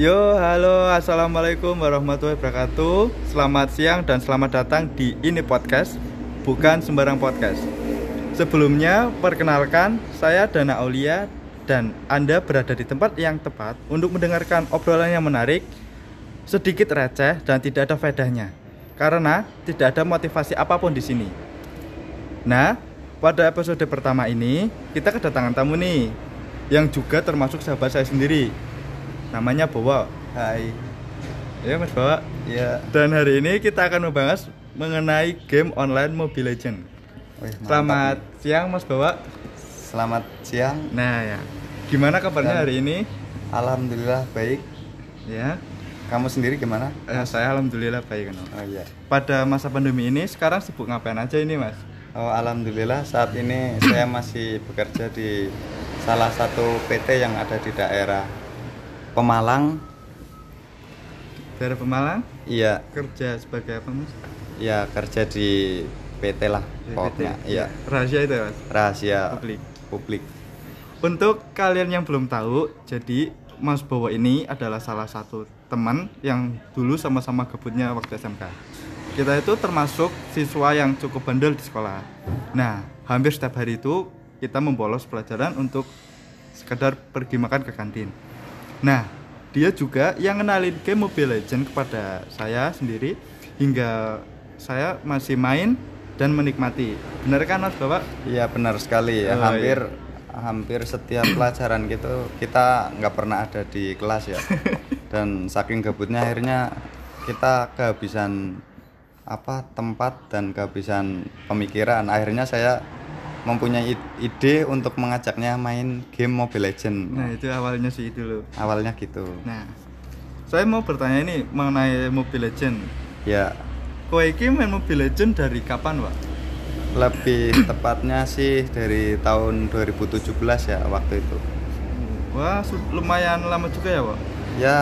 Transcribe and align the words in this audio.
Yo, 0.00 0.40
halo, 0.40 0.88
assalamualaikum 0.88 1.76
warahmatullahi 1.76 2.40
wabarakatuh. 2.40 3.12
Selamat 3.28 3.68
siang 3.76 4.00
dan 4.00 4.24
selamat 4.24 4.64
datang 4.64 4.88
di 4.88 5.12
ini 5.20 5.44
podcast, 5.44 6.00
bukan 6.48 6.80
sembarang 6.80 7.20
podcast. 7.20 7.60
Sebelumnya, 8.32 9.12
perkenalkan 9.20 10.00
saya 10.16 10.48
Dana 10.48 10.80
Aulia 10.80 11.28
dan 11.68 11.92
Anda 12.08 12.40
berada 12.40 12.72
di 12.72 12.88
tempat 12.88 13.12
yang 13.20 13.36
tepat 13.36 13.76
untuk 13.92 14.16
mendengarkan 14.16 14.64
obrolan 14.72 15.12
yang 15.12 15.28
menarik, 15.28 15.60
sedikit 16.48 16.88
receh 16.96 17.44
dan 17.44 17.60
tidak 17.60 17.92
ada 17.92 18.00
faedahnya. 18.00 18.48
Karena 18.96 19.44
tidak 19.68 19.92
ada 19.92 20.08
motivasi 20.08 20.56
apa 20.56 20.80
pun 20.80 20.96
di 20.96 21.04
sini. 21.04 21.28
Nah, 22.48 22.80
pada 23.20 23.44
episode 23.44 23.84
pertama 23.84 24.24
ini 24.24 24.72
kita 24.96 25.12
kedatangan 25.12 25.52
tamu 25.52 25.76
nih 25.76 26.08
yang 26.72 26.88
juga 26.88 27.20
termasuk 27.20 27.60
sahabat 27.60 27.92
saya 27.92 28.08
sendiri 28.08 28.71
namanya 29.32 29.64
Bowo. 29.66 30.04
Hai. 30.32 30.70
Ya 31.62 31.78
Mas 31.78 31.90
Bowo. 31.90 32.16
Ya. 32.44 32.82
Dan 32.90 33.12
hari 33.12 33.40
ini 33.40 33.58
kita 33.58 33.86
akan 33.86 34.10
membahas 34.10 34.46
mengenai 34.74 35.36
game 35.46 35.70
online 35.74 36.12
Mobile 36.12 36.52
Legend. 36.52 36.84
Wih, 37.40 37.52
Selamat 37.60 38.16
nih. 38.18 38.38
siang 38.40 38.66
Mas 38.68 38.84
Bowo. 38.84 39.10
Selamat 39.88 40.24
siang. 40.42 40.78
Nah 40.90 41.20
ya, 41.22 41.38
gimana 41.88 42.16
kabarnya 42.16 42.56
Dan- 42.56 42.62
hari 42.62 42.74
ini? 42.80 42.96
Alhamdulillah 43.52 44.24
baik. 44.32 44.60
Ya, 45.22 45.60
Kamu 46.08 46.28
sendiri 46.28 46.56
gimana? 46.56 46.92
eh, 47.04 47.24
saya 47.24 47.52
alhamdulillah 47.52 48.00
baik. 48.02 48.32
Kan. 48.32 48.36
Oh 48.52 48.64
iya. 48.64 48.84
Pada 49.06 49.44
masa 49.44 49.68
pandemi 49.68 50.08
ini 50.08 50.24
sekarang 50.24 50.60
sibuk 50.60 50.84
ngapain 50.84 51.16
aja 51.16 51.36
ini 51.36 51.56
Mas? 51.56 51.76
Oh 52.12 52.28
alhamdulillah 52.28 53.04
saat 53.04 53.32
ini 53.32 53.80
saya 53.80 54.04
masih 54.04 54.60
bekerja 54.66 55.08
di 55.08 55.48
salah 56.02 56.28
satu 56.28 56.76
PT 56.84 57.16
yang 57.16 57.32
ada 57.32 57.56
di 57.56 57.72
daerah 57.72 58.24
Pemalang. 59.12 59.76
Dari 61.60 61.76
Pemalang 61.76 62.20
Iya, 62.42 62.82
kerja 62.90 63.38
sebagai 63.38 63.78
apa 63.78 63.90
Mas? 63.92 64.10
ya 64.58 64.86
kerja 64.90 65.22
di 65.24 65.82
PT 66.18 66.40
lah 66.46 66.62
Di 66.82 66.94
pokoknya. 66.94 67.34
PT. 67.36 67.46
Iya. 67.46 67.64
Rahasia 67.86 68.20
itu 68.22 68.34
ya 68.34 68.42
Mas. 68.46 68.58
Rahasia 68.66 69.20
Publik. 69.36 69.60
publik. 69.88 70.22
Untuk 71.02 71.42
kalian 71.52 71.90
yang 71.90 72.04
belum 72.06 72.26
tahu, 72.26 72.70
jadi 72.82 73.30
Mas 73.58 73.82
Bowo 73.82 74.06
ini 74.06 74.42
adalah 74.46 74.78
salah 74.78 75.06
satu 75.06 75.46
teman 75.66 76.10
yang 76.18 76.58
dulu 76.72 76.94
sama-sama 76.96 77.46
gabutnya 77.46 77.90
waktu 77.92 78.16
SMK. 78.16 78.42
Kita 79.12 79.36
itu 79.36 79.52
termasuk 79.54 80.08
siswa 80.32 80.72
yang 80.72 80.96
cukup 80.96 81.22
bandel 81.22 81.52
di 81.52 81.62
sekolah. 81.62 82.00
Nah, 82.54 82.80
hampir 83.04 83.30
setiap 83.30 83.54
hari 83.54 83.76
itu 83.76 84.08
kita 84.38 84.58
membolos 84.58 85.04
pelajaran 85.04 85.54
untuk 85.54 85.84
sekedar 86.54 86.96
pergi 86.96 87.36
makan 87.36 87.60
ke 87.62 87.70
kantin. 87.70 88.08
Nah, 88.82 89.06
dia 89.54 89.70
juga 89.70 90.18
yang 90.18 90.42
kenalin 90.42 90.74
game 90.82 91.06
Mobile 91.06 91.38
Legend 91.38 91.70
kepada 91.70 92.26
saya 92.34 92.74
sendiri 92.74 93.14
hingga 93.62 94.18
saya 94.58 94.98
masih 95.06 95.38
main 95.38 95.78
dan 96.18 96.34
menikmati. 96.34 96.98
Benar 97.22 97.46
kan 97.46 97.62
Mas 97.62 97.76
Bapak? 97.78 98.02
Iya 98.26 98.50
benar 98.50 98.76
sekali 98.82 99.22
ya. 99.22 99.38
Oh, 99.38 99.42
hampir 99.42 99.78
hampir 100.32 100.80
setiap 100.88 101.28
pelajaran 101.28 101.84
gitu 101.92 102.26
kita 102.40 102.88
nggak 102.96 103.14
pernah 103.14 103.46
ada 103.46 103.62
di 103.62 103.94
kelas 103.94 104.34
ya. 104.34 104.40
Dan 105.12 105.46
saking 105.46 105.84
gabutnya 105.84 106.24
akhirnya 106.24 106.72
kita 107.28 107.70
kehabisan 107.78 108.58
apa 109.22 109.62
tempat 109.78 110.32
dan 110.32 110.50
kehabisan 110.50 111.30
pemikiran. 111.46 112.10
Akhirnya 112.10 112.42
saya 112.42 112.82
mempunyai 113.42 113.98
ide 114.22 114.62
untuk 114.66 114.94
mengajaknya 114.98 115.58
main 115.58 116.06
game 116.14 116.34
Mobile 116.34 116.70
Legend. 116.70 116.98
Nah, 117.10 117.28
itu 117.34 117.50
awalnya 117.50 117.90
sih 117.90 118.10
itu 118.10 118.22
loh. 118.22 118.42
Awalnya 118.54 118.94
gitu. 118.94 119.26
Nah, 119.42 119.66
saya 120.46 120.62
mau 120.62 120.86
bertanya 120.86 121.22
ini 121.26 121.42
mengenai 121.50 122.10
Mobile 122.12 122.50
Legend. 122.50 122.78
Ya 123.26 123.54
Kowe 124.12 124.28
iki 124.28 124.52
main 124.52 124.68
Mobile 124.68 125.08
Legend 125.08 125.40
dari 125.40 125.64
kapan, 125.64 126.04
Pak? 126.04 126.32
lebih 126.92 127.56
tepatnya 127.68 128.28
sih 128.28 128.68
dari 128.68 129.16
tahun 129.20 129.72
2017 129.72 130.36
ya 130.68 130.80
waktu 130.88 131.24
itu. 131.24 131.36
Wah, 132.32 132.64
lumayan 132.92 133.44
lama 133.44 133.68
juga 133.68 133.88
ya, 133.92 134.02
Pak. 134.04 134.18
Ya 134.60 134.78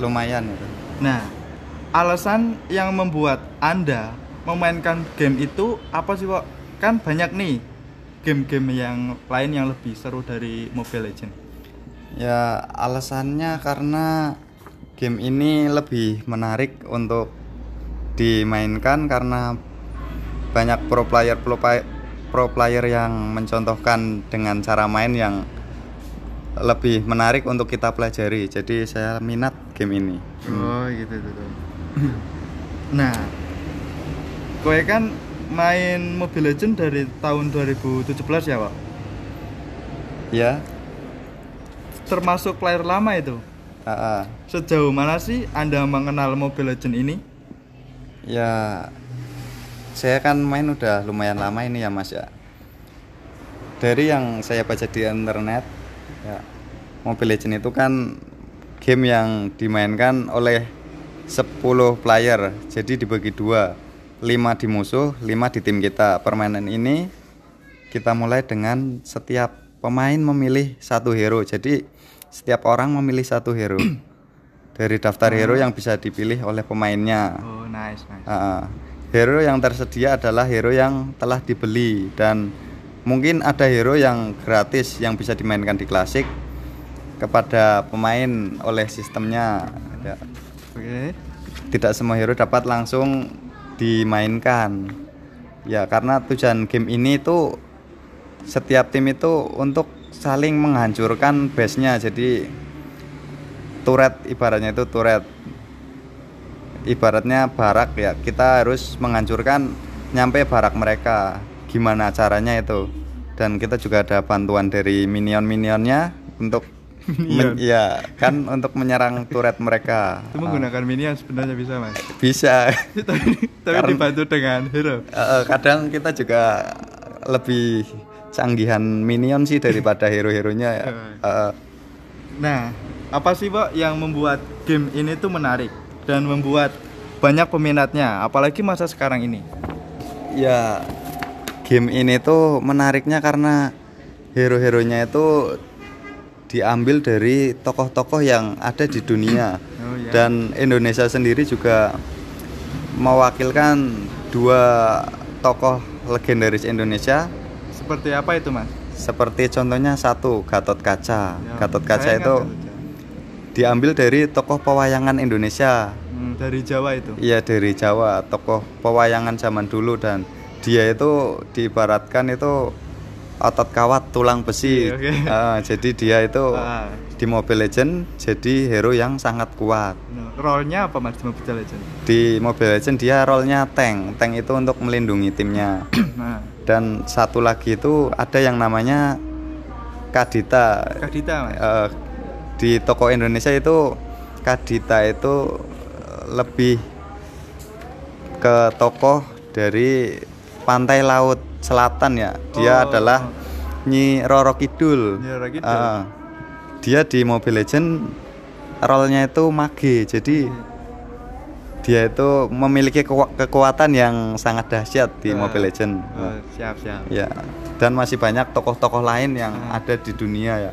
lumayan 0.00 0.48
itu. 0.48 0.66
Nah, 1.00 1.24
alasan 1.92 2.56
yang 2.72 2.92
membuat 2.92 3.40
Anda 3.60 4.12
memainkan 4.48 5.04
game 5.16 5.40
itu 5.40 5.76
apa 5.92 6.16
sih, 6.16 6.28
Pak? 6.28 6.44
Kan 6.80 7.00
banyak 7.00 7.32
nih 7.36 7.60
game-game 8.20 8.76
yang 8.76 9.16
lain 9.28 9.50
yang 9.56 9.66
lebih 9.72 9.96
seru 9.96 10.20
dari 10.20 10.68
Mobile 10.76 11.08
Legend. 11.08 11.32
Ya 12.20 12.60
alasannya 12.76 13.62
karena 13.64 14.36
game 15.00 15.22
ini 15.22 15.70
lebih 15.70 16.28
menarik 16.28 16.84
untuk 16.84 17.32
dimainkan 18.20 19.08
karena 19.08 19.56
banyak 20.52 20.90
pro 20.90 21.06
player 21.08 21.38
pro, 21.40 21.56
play- 21.56 21.86
pro 22.28 22.52
player 22.52 22.84
yang 22.84 23.32
mencontohkan 23.32 24.26
dengan 24.28 24.60
cara 24.60 24.84
main 24.84 25.14
yang 25.16 25.46
lebih 26.60 27.06
menarik 27.06 27.46
untuk 27.48 27.70
kita 27.70 27.94
pelajari. 27.96 28.50
Jadi 28.50 28.84
saya 28.84 29.16
minat 29.22 29.54
game 29.72 29.96
ini. 29.96 30.16
Oh, 30.50 30.90
gitu 30.92 31.14
gitu. 31.16 31.44
nah, 32.98 33.14
kowe 34.60 34.76
kan 34.84 35.14
main 35.50 36.14
Mobile 36.16 36.54
Legend 36.54 36.78
dari 36.78 37.04
tahun 37.18 37.50
2017 37.50 38.14
ya, 38.46 38.56
Pak? 38.58 38.72
Ya, 40.30 40.52
Termasuk 42.06 42.58
player 42.58 42.82
lama 42.82 43.14
itu. 43.14 43.38
ah, 43.82 43.90
ah. 43.94 44.20
Sejauh 44.46 44.90
mana 44.90 45.18
sih 45.22 45.46
Anda 45.54 45.86
mengenal 45.86 46.34
Mobile 46.34 46.74
Legend 46.74 46.94
ini? 46.94 47.16
ya 48.20 48.84
saya 49.96 50.20
kan 50.20 50.36
main 50.36 50.68
udah 50.68 51.02
lumayan 51.08 51.40
lama 51.40 51.64
ini 51.64 51.82
ya 51.82 51.90
Mas 51.90 52.12
ya. 52.12 52.28
Dari 53.80 54.12
yang 54.12 54.44
saya 54.44 54.60
baca 54.60 54.84
di 54.84 55.00
internet, 55.02 55.64
ya 56.22 56.38
Mobile 57.02 57.32
Legends 57.34 57.58
itu 57.64 57.70
kan 57.72 58.20
game 58.78 59.08
yang 59.08 59.48
dimainkan 59.56 60.28
oleh 60.28 60.68
10 61.26 61.96
player. 62.02 62.52
Jadi 62.68 63.00
dibagi 63.00 63.32
dua, 63.32 63.72
5 64.20 64.60
di 64.60 64.66
musuh, 64.68 65.16
5 65.24 65.54
di 65.56 65.60
tim 65.64 65.80
kita. 65.80 66.20
Permainan 66.20 66.68
ini 66.68 67.08
kita 67.88 68.12
mulai 68.12 68.44
dengan 68.44 69.00
setiap 69.00 69.56
pemain 69.80 70.20
memilih 70.20 70.76
satu 70.76 71.16
hero. 71.16 71.40
Jadi 71.40 71.88
setiap 72.28 72.68
orang 72.68 72.92
memilih 72.92 73.24
satu 73.24 73.56
hero. 73.56 73.80
Dari 74.76 74.96
daftar 74.96 75.32
hero 75.32 75.56
yang 75.56 75.72
bisa 75.72 75.96
dipilih 75.96 76.40
oleh 76.44 76.64
pemainnya. 76.64 77.36
Oh, 77.40 77.64
nice, 77.68 78.04
nice. 78.08 78.24
Ah, 78.24 78.68
hero 79.12 79.40
yang 79.40 79.60
tersedia 79.60 80.16
adalah 80.16 80.44
hero 80.44 80.72
yang 80.72 81.16
telah 81.20 81.40
dibeli 81.40 82.08
dan 82.16 82.48
mungkin 83.04 83.40
ada 83.40 83.68
hero 83.68 83.96
yang 83.96 84.36
gratis 84.44 85.00
yang 85.00 85.16
bisa 85.16 85.36
dimainkan 85.36 85.76
di 85.76 85.84
klasik 85.84 86.24
kepada 87.20 87.88
pemain 87.88 88.56
oleh 88.64 88.88
sistemnya. 88.88 89.68
Ya, 90.00 90.16
Oke. 90.76 91.12
Tidak 91.70 91.92
semua 91.92 92.16
hero 92.16 92.32
dapat 92.32 92.64
langsung 92.64 93.28
dimainkan. 93.80 94.92
Ya, 95.64 95.88
karena 95.88 96.20
tujuan 96.28 96.68
game 96.68 96.92
ini 96.92 97.16
itu 97.16 97.56
setiap 98.44 98.92
tim 98.92 99.08
itu 99.08 99.48
untuk 99.56 99.88
saling 100.12 100.60
menghancurkan 100.60 101.48
base-nya. 101.48 101.96
Jadi 101.96 102.44
turret 103.84 104.20
ibaratnya 104.28 104.76
itu 104.76 104.84
turret 104.84 105.24
ibaratnya 106.84 107.48
barak 107.52 107.96
ya 107.96 108.16
kita 108.16 108.64
harus 108.64 108.96
menghancurkan 109.00 109.72
nyampe 110.16 110.44
barak 110.48 110.76
mereka 110.76 111.40
gimana 111.68 112.12
caranya 112.12 112.60
itu 112.60 112.88
dan 113.36 113.56
kita 113.56 113.80
juga 113.80 114.04
ada 114.04 114.20
bantuan 114.20 114.68
dari 114.68 115.08
minion-minionnya 115.08 116.12
untuk 116.40 116.64
men- 117.16 117.56
ya 117.56 117.98
kan 118.14 118.46
untuk 118.46 118.74
menyerang 118.74 119.26
turret 119.26 119.56
mereka. 119.56 120.22
Itu 120.28 120.38
menggunakan 120.38 120.82
minion 120.82 121.14
sebenarnya 121.14 121.54
bisa, 121.54 121.78
Mas. 121.78 121.96
bisa. 122.16 122.70
Tapi 123.08 123.50
tapi 123.60 123.76
Karena- 123.76 123.90
dibantu 123.90 124.22
dengan 124.24 124.60
hero. 124.68 124.96
Eh, 125.04 125.42
kadang 125.44 125.88
kita 125.88 126.10
juga 126.10 126.42
lebih 127.24 127.84
canggihan 128.30 128.80
minion 128.80 129.42
sih 129.42 129.58
daripada 129.58 130.06
hero-heronya 130.12 130.70
eh, 131.20 131.52
Nah, 132.40 132.72
apa 133.10 133.30
sih, 133.34 133.50
Pak, 133.50 133.74
yang 133.74 133.98
membuat 133.98 134.38
game 134.64 134.88
ini 134.92 135.12
tuh 135.14 135.28
menarik 135.28 135.68
dan 136.06 136.24
membuat 136.24 136.72
banyak 137.18 137.44
peminatnya, 137.46 138.24
apalagi 138.24 138.62
masa 138.62 138.86
sekarang 138.86 139.20
ini? 139.20 139.42
ya 140.30 140.78
game 141.66 141.90
ini 141.90 142.16
tuh 142.16 142.62
menariknya 142.62 143.18
karena 143.18 143.74
hero-heronya 144.30 145.04
itu 145.04 145.58
diambil 146.50 146.98
dari 146.98 147.54
tokoh-tokoh 147.54 148.20
yang 148.20 148.58
ada 148.58 148.84
di 148.84 148.98
dunia 149.00 149.56
Oh, 149.80 149.94
iya. 149.96 150.10
dan 150.10 150.50
Indonesia 150.54 151.06
sendiri 151.06 151.42
juga 151.42 151.94
mewakilkan 152.94 153.94
dua 154.28 155.00
tokoh 155.40 155.78
legendaris 156.06 156.62
Indonesia 156.62 157.30
Seperti 157.70 158.12
apa 158.12 158.36
itu, 158.36 158.50
Mas? 158.50 158.68
seperti 158.92 159.48
contohnya 159.48 159.96
satu 159.96 160.44
Gatot 160.44 160.76
Kaca 160.76 161.40
Ya, 161.40 161.54
Gatot 161.56 161.80
Kaca 161.80 162.10
itu 162.12 162.34
diambil 163.50 163.96
dari 163.96 164.28
tokoh 164.28 164.60
pewayangan 164.60 165.16
Indonesia. 165.16 165.90
Hmm, 166.12 166.36
dari 166.36 166.60
Jawa 166.60 166.94
itu. 166.94 167.16
Iya 167.16 167.40
dari 167.40 167.72
Jawa, 167.72 168.22
tokoh 168.22 168.62
pewayangan 168.78 169.34
zaman 169.34 169.66
dulu 169.66 169.96
dan 169.96 170.22
dia 170.60 170.86
itu 170.86 171.40
diibaratkan 171.50 172.30
itu 172.30 172.70
otot 173.40 173.68
kawat 173.70 174.12
tulang 174.12 174.44
besi. 174.44 174.88
Iya, 174.88 174.94
oke. 174.94 175.10
Ah, 175.32 175.56
jadi 175.58 175.88
dia 175.90 176.16
itu 176.20 176.44
Ah. 176.52 176.92
di 177.16 177.24
Mobile 177.24 177.64
Legend 177.64 178.04
jadi 178.16 178.54
hero 178.68 178.92
yang 178.92 179.16
sangat 179.16 179.52
kuat. 179.56 179.96
Nah, 180.08 180.32
role-nya 180.36 180.88
apa 180.88 181.00
Mas 181.00 181.16
di 181.16 181.24
Mobile 181.24 181.60
Legends? 181.60 181.84
Di 182.04 182.20
Mobile 182.38 182.76
Legend 182.76 182.96
dia 182.96 183.24
role-nya 183.24 183.64
tank. 183.66 184.16
Tank 184.16 184.32
itu 184.34 184.52
untuk 184.52 184.76
melindungi 184.80 185.28
timnya. 185.30 185.84
nah, 186.20 186.40
Dan 186.62 187.02
satu 187.04 187.40
lagi 187.40 187.74
itu 187.74 188.08
ada 188.14 188.38
yang 188.38 188.54
namanya 188.54 189.16
Kadita. 190.10 190.84
Kadita 191.00 191.34
Mas. 191.44 191.56
Eh, 191.56 191.88
di 192.56 192.70
toko 192.78 193.08
Indonesia 193.08 193.50
itu 193.50 193.96
Kadita 194.40 195.00
itu 195.02 195.60
lebih 196.30 196.76
ke 198.40 198.56
tokoh 198.74 199.20
dari 199.52 200.16
pantai 200.62 201.00
laut 201.00 201.38
selatan 201.58 202.12
ya. 202.14 202.30
Dia 202.52 202.74
Oh. 202.76 202.84
adalah 202.84 203.20
Nyi 203.82 204.20
Roro 204.22 204.54
Kidul. 204.54 205.18
Nyi 205.18 205.30
Roro 205.30 205.48
Kidul. 205.48 205.66
Eh, 205.66 206.00
dia 206.80 207.00
di 207.02 207.20
Mobile 207.22 207.56
Legend 207.58 207.88
role-nya 208.78 209.24
itu 209.24 209.44
mage. 209.50 210.04
Jadi 210.04 210.48
dia 211.80 212.06
itu 212.06 212.28
memiliki 212.46 213.00
keku- 213.00 213.32
kekuatan 213.34 213.90
yang 213.90 214.14
sangat 214.36 214.68
dahsyat 214.68 215.10
di 215.18 215.32
Eh, 215.32 215.36
Mobile 215.36 215.64
Legend. 215.66 215.96
oh, 216.12 216.36
siap 216.50 216.76
siap. 216.76 217.08
Ya, 217.08 217.24
dan 217.76 217.92
masih 217.92 218.16
banyak 218.16 218.52
tokoh-tokoh 218.52 219.00
lain 219.00 219.32
yang 219.34 219.52
Ah. 219.66 219.80
ada 219.80 219.96
di 219.96 220.12
dunia 220.12 220.60
ya. 220.60 220.72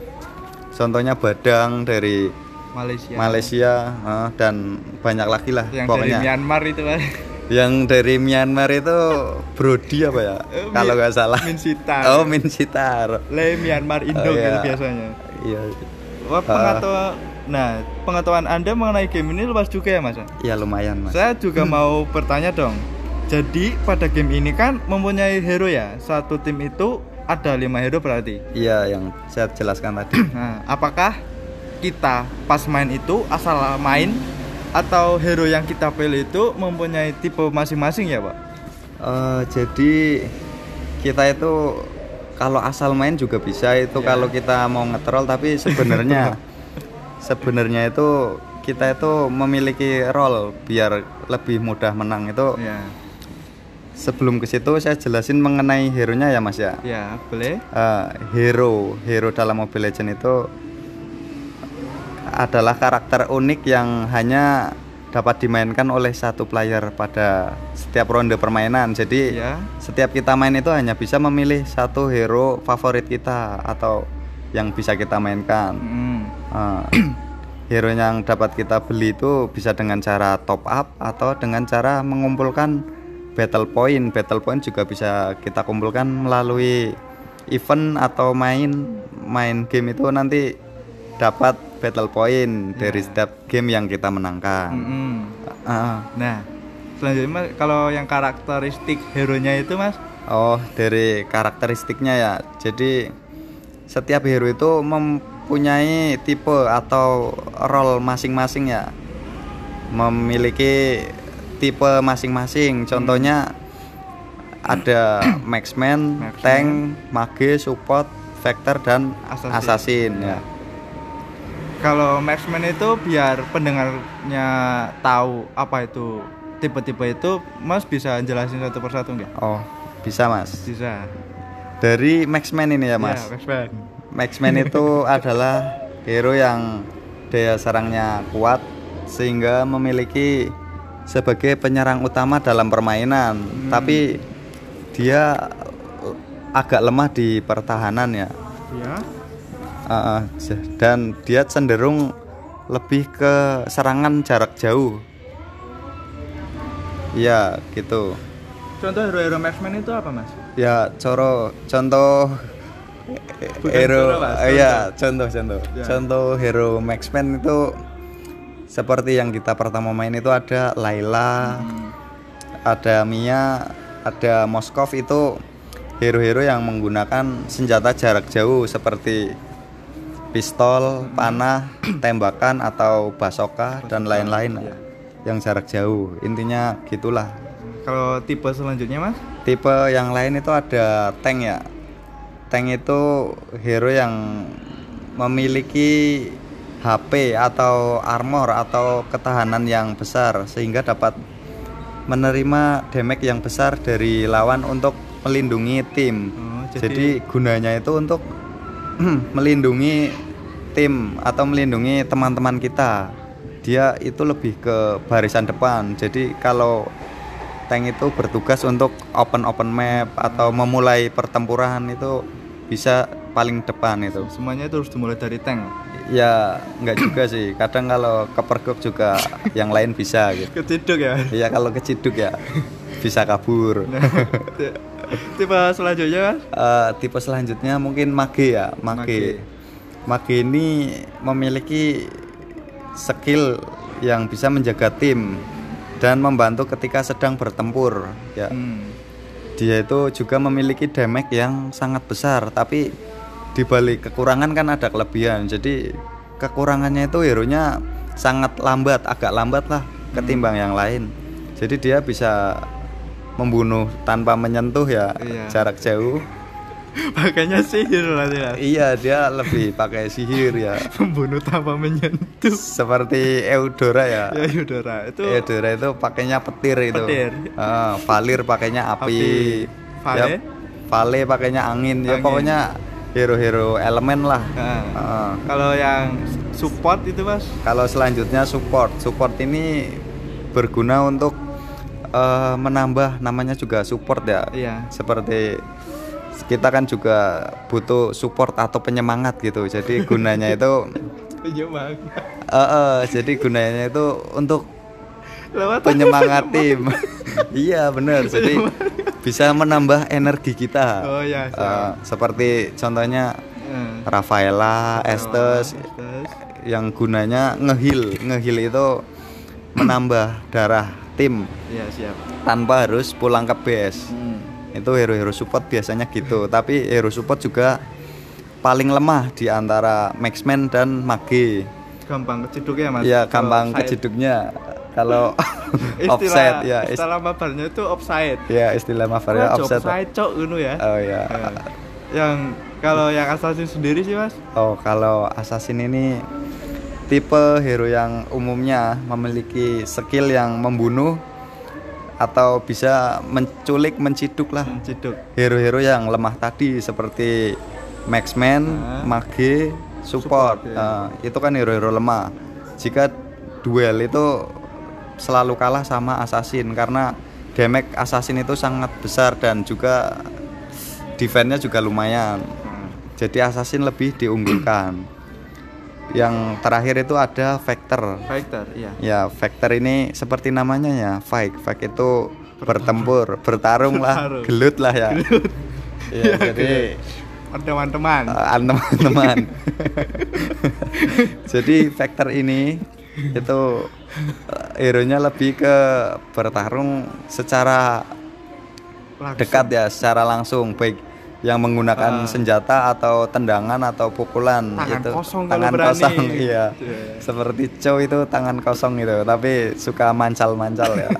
Contohnya 0.69 1.15
Badang 1.15 1.81
dari 1.81 2.27
Malaysia. 2.69 3.15
Malaysia 3.15 3.73
eh, 3.97 4.27
dan 4.35 4.55
banyak 5.01 5.25
lagi 5.25 5.49
lah 5.49 5.65
Yang 5.69 5.87
pokoknya. 5.87 6.11
dari 6.13 6.25
Myanmar 6.27 6.61
itu. 6.63 6.81
Yang 7.47 7.71
dari 7.87 8.15
Myanmar 8.19 8.67
itu 8.69 8.97
Brody 9.55 10.03
apa 10.03 10.19
ya? 10.19 10.35
Eh, 10.51 10.67
Kalau 10.69 10.93
nggak 10.93 11.13
salah. 11.15 11.39
Min 11.41 11.55
Sitar. 11.55 12.03
Oh, 12.11 12.23
Min 12.27 12.43
Sitar. 12.45 13.23
Le 13.31 13.55
Myanmar 13.55 14.03
Indo 14.03 14.19
Oh, 14.21 14.35
gitu 14.35 14.51
iya. 14.53 14.63
biasanya. 14.63 15.07
Iya. 15.41 15.61
Wah, 16.27 16.43
pengetahuan 16.43 17.15
Nah, 17.47 17.79
pengetahuan 18.03 18.43
Anda 18.43 18.75
mengenai 18.75 19.07
game 19.07 19.31
ini 19.31 19.47
luas 19.47 19.71
juga 19.71 19.87
ya, 19.87 20.03
Mas? 20.03 20.19
Iya 20.43 20.59
lumayan, 20.59 20.99
Mas. 20.99 21.15
Saya 21.15 21.31
juga 21.31 21.63
mau 21.63 22.03
bertanya 22.03 22.51
dong. 22.51 22.75
Jadi 23.31 23.71
pada 23.87 24.11
game 24.11 24.35
ini 24.35 24.51
kan 24.51 24.83
mempunyai 24.83 25.39
hero 25.39 25.71
ya. 25.71 25.95
Satu 25.97 26.35
tim 26.35 26.59
itu 26.59 26.99
ada 27.23 27.55
lima 27.55 27.79
hero 27.79 28.03
berarti. 28.03 28.43
Iya, 28.51 28.91
yang 28.91 29.15
saya 29.31 29.47
jelaskan 29.47 29.95
tadi. 29.95 30.19
Nah, 30.31 30.59
apakah 30.67 31.15
kita 31.79 32.27
pas 32.43 32.67
main 32.67 32.91
itu 32.91 33.23
asal 33.27 33.55
main 33.79 34.11
atau 34.77 35.17
hero 35.17 35.49
yang 35.49 35.65
kita 35.65 35.89
pilih 35.89 36.21
itu 36.21 36.53
mempunyai 36.53 37.09
tipe 37.17 37.41
masing-masing 37.49 38.13
ya, 38.13 38.21
Pak? 38.21 38.35
Eh, 38.97 39.41
jadi 39.49 39.93
kita 41.01 41.23
itu 41.29 41.53
kalau 42.37 42.61
asal 42.61 42.93
main 42.93 43.13
juga 43.13 43.37
bisa 43.37 43.73
itu 43.73 43.97
Ya. 43.97 44.05
kalau 44.07 44.29
kita 44.29 44.69
mau 44.69 44.85
ngetrol 44.85 45.25
tapi 45.25 45.57
sebenarnya 45.57 46.37
sebenarnya 47.27 47.89
itu 47.89 48.37
kita 48.61 48.93
itu 48.93 49.11
memiliki 49.27 50.05
role 50.07 50.53
biar 50.65 51.01
lebih 51.25 51.57
mudah 51.57 51.93
menang 51.93 52.29
itu 52.29 52.57
Ya. 52.61 52.81
sebelum 53.97 54.37
ke 54.37 54.45
situ 54.45 54.77
saya 54.77 54.93
jelasin 54.93 55.41
mengenai 55.41 55.89
hero 55.89 56.13
nya 56.13 56.29
ya 56.29 56.37
mas 56.37 56.57
ya 56.57 56.77
Ya, 56.81 57.17
boleh. 57.29 57.57
Eh, 57.57 58.05
hero 58.33 58.93
hero 59.03 59.33
dalam 59.33 59.57
Mobile 59.57 59.89
Legend 59.89 60.13
itu 60.13 60.35
adalah 62.37 62.77
karakter 62.77 63.33
unik 63.33 63.61
yang 63.65 64.05
hanya 64.13 64.77
dapat 65.09 65.41
dimainkan 65.41 65.89
oleh 65.89 66.13
satu 66.13 66.45
player 66.45 66.93
pada 66.93 67.57
setiap 67.73 68.13
ronde 68.13 68.37
permainan. 68.37 68.93
Jadi 68.93 69.41
Ya. 69.41 69.57
setiap 69.81 70.13
kita 70.13 70.37
main 70.37 70.53
itu 70.53 70.69
hanya 70.69 70.93
bisa 70.93 71.17
memilih 71.17 71.65
satu 71.65 72.13
hero 72.13 72.61
favorit 72.61 73.09
kita 73.09 73.57
atau 73.65 74.05
yang 74.53 74.69
bisa 74.69 74.93
kita 74.93 75.17
mainkan. 75.17 75.73
Hmm. 75.73 76.21
Eh, 76.53 76.83
hero 77.73 77.89
yang 77.89 78.21
dapat 78.21 78.53
kita 78.53 78.85
beli 78.85 79.17
itu 79.17 79.49
bisa 79.49 79.73
dengan 79.73 79.97
cara 79.99 80.37
top 80.37 80.61
up 80.69 80.93
atau 81.01 81.33
dengan 81.33 81.65
cara 81.65 82.05
mengumpulkan 82.05 82.85
battle 83.33 83.65
point. 83.65 84.13
Battle 84.13 84.43
point 84.43 84.61
juga 84.61 84.85
bisa 84.85 85.33
kita 85.41 85.65
kumpulkan 85.65 86.05
melalui 86.05 86.93
event 87.49 87.95
atau 87.97 88.35
main 88.35 89.01
main 89.23 89.65
game 89.65 89.95
itu 89.95 90.03
nanti 90.11 90.66
dapat 91.17 91.53
battle 91.77 92.07
point 92.07 92.73
dari 92.73 92.99
Ya. 92.99 93.05
setiap 93.05 93.29
game 93.45 93.69
yang 93.69 93.85
kita 93.85 94.09
menangkan. 94.09 94.73
Mm-mm. 94.73 95.13
Ah, 95.61 96.05
Nah, 96.13 96.41
selanjutnya 96.95 97.29
Mas, 97.29 97.45
kalau 97.53 97.89
yang 97.89 98.05
karakteristik 98.05 98.97
hero-nya 99.11 99.53
itu, 99.55 99.75
Mas, 99.75 99.97
oh, 100.25 100.57
dari 100.73 101.21
karakteristiknya 101.23 102.13
ya. 102.15 102.33
Jadi 102.57 103.09
setiap 103.85 104.23
hero 104.23 104.45
itu 104.45 104.81
mempunyai 104.81 106.17
tipe 106.19 106.57
atau 106.65 107.33
role 107.59 107.99
masing-masing 107.99 108.69
ya. 108.69 108.89
Memiliki 109.89 111.05
tipe 111.57 112.01
masing-masing. 112.01 112.85
Contohnya 112.85 113.53
ada 114.61 115.23
marksman, 115.47 116.19
Marksman. 116.19 116.43
tank, 116.43 116.67
mage, 117.09 117.57
support, 117.57 118.05
vector 118.41 118.77
dan 118.79 119.15
Assassin. 119.27 119.53
assassin 119.53 120.11
ya. 120.19 120.39
Kalau 121.81 122.19
marksman 122.19 122.63
itu 122.65 122.97
biar 123.05 123.41
pendengarnya 123.53 124.47
tahu 125.05 125.45
apa 125.53 125.85
itu 125.85 126.21
tipe-tipe 126.57 127.05
itu, 127.05 127.31
Mas 127.61 127.85
bisa 127.85 128.17
jelasin 128.21 128.61
satu 128.61 128.81
persatu 128.81 129.13
nggak? 129.13 129.31
Oh, 129.37 129.61
bisa 130.01 130.25
Mas. 130.25 130.53
Bisa. 130.65 131.05
Dari 131.77 132.25
marksman 132.25 132.73
ini 132.73 132.89
ya 132.89 132.97
Mas. 132.97 133.21
Ya, 133.29 133.37
marksman. 133.37 133.67
Marksman 134.09 134.55
itu 134.57 134.85
adalah 135.15 135.85
hero 136.07 136.33
yang 136.33 136.81
daya 137.29 137.59
serangnya 137.59 138.25
kuat 138.33 138.63
sehingga 139.05 139.63
memiliki 139.67 140.49
sebagai 141.07 141.55
penyerang 141.55 142.01
utama 142.01 142.41
dalam 142.41 142.67
permainan. 142.67 143.37
Hmm. 143.37 143.69
Tapi 143.69 144.17
dia 144.97 145.37
agak 146.51 146.81
lemah 146.81 147.09
di 147.13 147.39
pertahanan 147.45 148.09
ya. 148.11 148.29
Ya. 148.75 148.95
Uh, 149.87 150.27
dan 150.75 151.15
dia 151.23 151.47
cenderung 151.47 152.11
lebih 152.67 153.07
ke 153.07 153.63
serangan 153.71 154.19
jarak 154.27 154.51
jauh. 154.59 154.99
Ya, 157.15 157.57
gitu. 157.71 158.13
Contoh 158.77 159.01
hero-hero 159.07 159.39
marksman 159.39 159.79
itu 159.79 159.89
apa, 159.89 160.11
Mas? 160.11 160.29
Ya, 160.59 160.91
coro 161.01 161.55
contoh 161.65 162.29
Bukan 163.63 163.71
hero 163.71 164.19
coro, 164.19 164.27
eh, 164.43 164.59
ya, 164.59 164.91
contoh 164.91 165.27
contoh. 165.31 165.59
Ya. 165.71 165.83
Contoh 165.87 166.25
hero 166.35 166.69
Maxman 166.83 167.39
itu 167.39 167.71
seperti 168.67 169.15
yang 169.15 169.31
kita 169.31 169.55
pertama 169.55 169.95
main 169.95 170.11
itu 170.11 170.27
ada 170.27 170.75
Laila, 170.75 171.63
Hmm. 171.63 171.89
ada 172.67 173.07
Mia, 173.07 173.63
ada 174.03 174.43
Moskov 174.43 174.91
itu 174.91 175.39
hero-hero 176.03 176.43
yang 176.43 176.61
menggunakan 176.67 177.47
senjata 177.47 177.95
jarak 177.95 178.27
jauh 178.27 178.67
seperti 178.67 179.31
pistol, 180.37 181.09
panah, 181.17 181.65
tembakan 181.97 182.61
atau 182.61 183.09
basoka 183.17 183.81
dan 183.89 184.05
lain-lain 184.05 184.61
ya. 184.61 184.77
yang 185.25 185.41
jarak 185.41 185.65
jauh. 185.65 186.13
Intinya 186.21 186.77
gitulah. 186.85 187.33
Kalau 187.81 188.21
tipe 188.21 188.45
selanjutnya, 188.53 189.01
Mas? 189.01 189.17
Tipe 189.41 189.73
yang 189.89 190.13
lain 190.13 190.37
itu 190.37 190.53
ada 190.53 191.09
tank 191.25 191.41
ya. 191.41 191.65
Tank 192.53 192.69
itu 192.69 193.33
hero 193.65 193.89
yang 193.89 194.45
memiliki 195.17 196.29
HP 196.85 197.33
atau 197.33 197.97
armor 198.05 198.53
atau 198.53 199.01
ketahanan 199.09 199.65
yang 199.65 199.97
besar 199.97 200.45
sehingga 200.45 200.85
dapat 200.85 201.17
menerima 202.05 202.93
damage 202.93 203.25
yang 203.25 203.41
besar 203.41 203.81
dari 203.81 204.29
lawan 204.29 204.61
untuk 204.61 204.93
melindungi 205.25 205.81
tim. 205.97 206.29
Oh, 206.29 206.63
jadi, 206.69 206.85
jadi, 206.85 207.07
gunanya 207.25 207.71
itu 207.73 207.91
untuk 207.97 208.21
melindungi 209.35 210.26
tim 210.77 211.17
atau 211.25 211.49
melindungi 211.49 212.05
teman-teman 212.05 212.61
kita. 212.61 213.09
Dia 213.65 213.97
itu 213.97 214.21
lebih 214.21 214.53
ke 214.61 215.01
barisan 215.09 215.49
depan. 215.49 215.97
Jadi 215.97 216.37
kalau 216.37 216.85
tank 217.65 217.89
itu 217.89 218.13
bertugas 218.13 218.61
untuk 218.61 218.93
open 219.17 219.41
open 219.43 219.73
map 219.73 220.13
atau 220.13 220.53
memulai 220.53 221.09
pertempuran 221.09 221.89
itu 221.89 222.21
bisa 222.69 223.09
paling 223.33 223.65
depan 223.65 224.05
itu. 224.05 224.21
semuanya 224.29 224.69
itu 224.69 224.81
harus 224.81 224.93
dimulai 224.93 225.17
dari 225.17 225.41
tank. 225.41 225.65
Ya 226.13 226.61
nggak 226.79 226.95
juga 227.01 227.23
sih. 227.27 227.57
Kadang 227.57 227.89
kalau 227.89 228.29
kepergok 228.31 228.77
juga 228.79 229.17
yang 229.57 229.73
lain 229.73 229.97
bisa 229.97 230.31
gitu. 230.37 230.61
Keciduk 230.61 231.01
ya. 231.01 231.17
Iya 231.33 231.49
kalau 231.49 231.73
keciduk 231.73 232.15
ya 232.15 232.37
bisa 233.01 233.25
kabur. 233.25 233.83
tipe 235.37 235.59
selanjutnya? 235.75 236.39
Eh, 236.39 236.89
tipe 237.01 237.19
selanjutnya 237.19 237.81
mungkin 237.81 238.13
mage 238.13 238.55
ya, 238.55 238.71
mage. 238.79 239.03
Mage. 239.41 239.56
Mage 240.07 240.39
ini 240.39 240.95
memiliki 241.19 242.07
skill 242.95 243.59
yang 243.99 244.31
bisa 244.31 244.47
menjaga 244.47 244.87
tim 244.89 245.35
dan 245.99 246.23
membantu 246.23 246.63
ketika 246.63 247.03
sedang 247.03 247.35
bertempur 247.35 248.07
ya. 248.33 248.47
Hmm. 248.49 248.87
dia 249.57 249.81
itu 249.81 250.13
juga 250.13 250.37
memiliki 250.37 250.85
damage 250.85 251.33
yang 251.33 251.73
sangat 251.73 252.05
besar 252.05 252.53
tapi 252.53 252.93
di 253.57 253.65
balik 253.65 254.05
kekurangan 254.05 254.53
kan 254.53 254.69
ada 254.69 254.85
kelebihan. 254.93 255.49
Jadi 255.49 255.89
kekurangannya 256.37 257.09
itu 257.09 257.25
hero 257.25 257.41
nya 257.41 257.81
sangat 258.13 258.61
lambat 258.61 259.01
agak 259.09 259.33
lambat 259.33 259.65
lah 259.65 259.81
ketimbang 260.13 260.53
yang 260.53 260.77
lain. 260.77 261.09
Jadi 261.57 261.81
dia 261.81 262.05
bisa 262.05 262.61
membunuh 263.33 263.89
tanpa 264.05 264.37
menyentuh 264.37 264.85
ya 264.85 265.17
Iya. 265.17 265.49
jarak 265.49 265.81
jauh 265.81 266.21
Makanya 267.17 267.61
sihir 267.61 268.03
berarti 268.05 268.37
Mas. 268.37 268.55
iya 268.57 268.87
dia 268.93 269.29
lebih 269.29 269.71
pakai 269.71 270.07
sihir 270.07 270.53
ya 270.53 270.75
Membunuh 270.97 271.37
tanpa 271.39 271.73
menyentuh. 271.73 272.51
seperti 272.51 273.45
Eudora 273.45 274.05
ya 274.05 274.25
Ya 274.31 274.45
Yudora 274.47 275.05
itu 275.05 275.21
Eudora 275.21 275.69
itu 275.71 275.89
pakainya 275.93 276.37
petir 276.39 276.77
itu 276.85 276.97
Petir. 276.99 277.31
Ah, 277.53 277.95
Valir 277.99 278.41
pakainya 278.41 278.89
api, 278.89 279.03
Api. 279.03 279.21
Vale? 279.99 280.19
Ya, 280.19 280.39
Vale 280.87 281.19
pakainya 281.23 281.61
angin. 281.65 282.01
ya 282.01 282.15
Angin. 282.15 282.23
pokoknya 282.23 282.57
hero-hero 283.09 283.75
elemen 283.77 284.23
lah 284.23 284.41
Nah, 284.53 284.81
Ah. 284.93 285.31
kalau 285.43 285.71
yang 285.73 286.15
support 286.51 287.01
itu 287.03 287.21
Mas. 287.21 287.45
kalau 287.61 287.85
selanjutnya 287.85 288.41
support 288.43 288.89
support 288.97 289.35
ini 289.37 289.91
berguna 290.49 291.03
untuk 291.03 291.35
eh, 292.07 292.55
menambah 292.55 293.19
namanya 293.19 293.53
juga 293.53 293.83
support 293.83 294.23
ya 294.23 294.47
Iya. 294.49 294.75
seperti 294.89 295.59
kita 296.47 296.67
kan 296.67 296.83
juga 296.83 297.17
butuh 297.67 298.11
support 298.11 298.55
atau 298.55 298.79
penyemangat 298.79 299.39
gitu 299.39 299.65
jadi 299.65 300.03
gunanya 300.03 300.47
itu 300.49 300.87
Bang. 301.67 301.93
eh, 302.47 302.57
eh, 302.57 302.97
jadi 303.09 303.31
gunanya 303.35 303.83
itu 303.85 304.05
untuk 304.33 304.63
Lewat 305.47 305.79
penyemangat 305.81 306.43
tim 306.55 306.87
iya 307.57 307.87
benar 307.87 308.25
jadi 308.25 308.67
bisa 309.19 309.51
menambah 309.51 310.07
energi 310.07 310.51
kita 310.53 311.03
Oh, 311.03 311.23
siap. 311.23 311.51
Eh, 311.53 311.89
seperti 312.01 312.47
contohnya 312.73 313.35
Hmm. 313.67 313.99
Rafaela, 314.01 315.03
Estes 315.03 315.75
Estes. 315.75 316.27
yang 316.63 316.87
gunanya 316.89 317.51
ngehil 317.53 318.15
ngehil 318.17 318.63
itu 318.63 318.87
menambah 319.73 320.39
darah 320.47 320.87
tim 321.13 321.43
Iya 321.67 321.83
siap. 321.91 322.15
tanpa 322.41 322.87
harus 322.87 323.11
pulang 323.11 323.43
ke 323.43 323.51
base 323.57 324.07
Hmm. 324.07 324.36
Itu 324.77 324.91
hero-hero 324.91 325.29
support 325.29 325.65
biasanya 325.65 326.05
gitu 326.07 326.45
tapi 326.45 326.85
hero 326.85 327.09
support 327.09 327.37
juga 327.37 327.81
paling 328.59 328.87
lemah 328.87 329.29
di 329.31 329.47
antara 329.47 330.13
Maxman 330.13 330.67
dan 330.67 331.01
Mage 331.01 331.65
Gampang 332.03 332.39
keciduk 332.43 332.75
ya 332.75 332.87
Mas. 332.87 333.03
ya 333.03 333.21
Kalau 333.23 333.51
gampang 333.51 333.65
offside. 333.69 333.79
kejeduknya 333.83 334.35
kalau 334.93 335.23
offset 336.09 336.55
ya 336.63 336.79
ist- 336.83 336.95
Istilah 336.95 337.19
mabarnya 337.19 337.65
itu 337.67 337.83
offside. 337.83 338.39
ya 338.47 338.67
istilah 338.71 339.05
mafarnya 339.05 339.47
Wah, 339.47 339.57
offset 339.57 339.79
offside 339.79 340.09
cok 340.11 340.29
ngono 340.33 340.57
ya. 340.57 340.73
oh 340.77 340.97
ya 340.97 341.21
Eh, 341.27 341.51
yang 342.13 342.35
kalau 342.77 343.09
yang 343.09 343.27
assassin 343.27 343.67
sendiri 343.67 344.01
sih 344.01 344.13
Mas. 344.13 344.31
oh 344.53 344.77
kalau 344.77 345.27
assassin 345.29 345.77
ini 345.79 346.17
tipe 347.05 347.35
hero 347.57 347.85
yang 347.85 348.27
umumnya 348.29 348.95
memiliki 349.05 349.83
skill 349.83 350.27
yang 350.27 350.57
membunuh 350.57 351.15
atau 352.17 352.59
bisa 352.59 353.21
menculik 353.23 354.01
menciduk 354.01 354.49
lah 354.49 354.65
Ciduk. 354.81 355.13
hero-hero 355.37 355.77
yang 355.77 356.09
lemah 356.09 356.33
tadi 356.35 356.81
seperti 356.81 357.53
Maxman, 358.07 358.63
Ah. 358.79 359.03
Mage, 359.03 359.69
support, 360.01 360.63
Support, 360.63 360.71
ya. 360.71 361.11
Eh, 361.21 361.27
itu 361.27 361.37
kan 361.37 361.51
hero-hero 361.51 361.91
lemah. 361.91 362.31
Jika 362.79 363.11
duel 363.61 363.99
itu 364.01 364.47
selalu 365.19 365.59
kalah 365.59 365.83
sama 365.83 366.23
assassin 366.23 366.71
karena 366.71 367.11
damage 367.51 367.91
assassin 367.93 368.39
itu 368.39 368.55
sangat 368.55 368.87
besar 369.01 369.35
dan 369.35 369.61
juga 369.61 370.15
defense-nya 371.17 371.59
juga 371.59 371.81
lumayan. 371.81 372.39
Hmm. 372.39 372.87
Jadi 373.17 373.41
assassin 373.41 373.83
lebih 373.83 374.15
diunggulkan. 374.15 375.16
Yang 376.15 376.35
terakhir 376.63 376.95
itu 377.03 377.13
ada 377.15 377.59
Vector. 377.59 378.01
Fighter, 378.23 378.65
iya. 378.73 378.91
Ya, 378.99 379.19
Vector 379.27 379.71
ini 379.75 380.15
seperti 380.15 380.49
namanya 380.49 380.91
ya, 380.91 381.11
fight. 381.19 381.51
Fight 381.59 381.83
itu 381.83 382.31
bertempur, 382.57 383.37
bertarung 383.43 383.99
lah, 383.99 384.15
Bertarung. 384.25 384.43
gelut 384.47 384.75
lah 384.79 384.93
ya. 384.95 385.09
Ya, 386.09 386.33
jadi 386.39 386.95
Teman-teman. 387.47 388.23
uh, 388.27 388.59
teman-teman. 388.59 389.37
jadi 391.51 391.77
Vector 391.91 392.27
ini 392.31 392.79
itu 393.17 393.59
uh, 394.47 394.67
hero-nya 394.77 395.17
lebih 395.17 395.57
ke 395.57 395.75
bertarung 396.31 397.03
secara 397.27 398.03
Langsung. 399.17 399.39
dekat 399.41 399.65
ya, 399.69 399.85
secara 399.89 400.21
langsung 400.23 400.77
baik 400.77 400.97
yang 401.39 401.59
menggunakan 401.59 402.23
Ah. 402.23 402.25
senjata 402.25 402.89
atau 402.89 403.25
tendangan 403.25 403.77
atau 403.83 404.09
pukulan 404.09 404.73
Tangan 404.73 404.89
itu 404.97 405.09
kosong 405.11 405.43
kalau 405.45 405.53
tangan 405.59 405.71
berani. 405.71 405.89
kosong 405.91 406.15
iya 406.31 406.65
Iya. 406.73 406.99
seperti 407.19 407.63
Chow 407.77 407.97
itu 407.97 408.17
tangan 408.25 408.57
kosong 408.57 408.97
gitu 408.97 409.21
tapi 409.21 409.51
suka 409.75 410.09
mancal-mancal 410.11 410.91
ya 410.95 411.09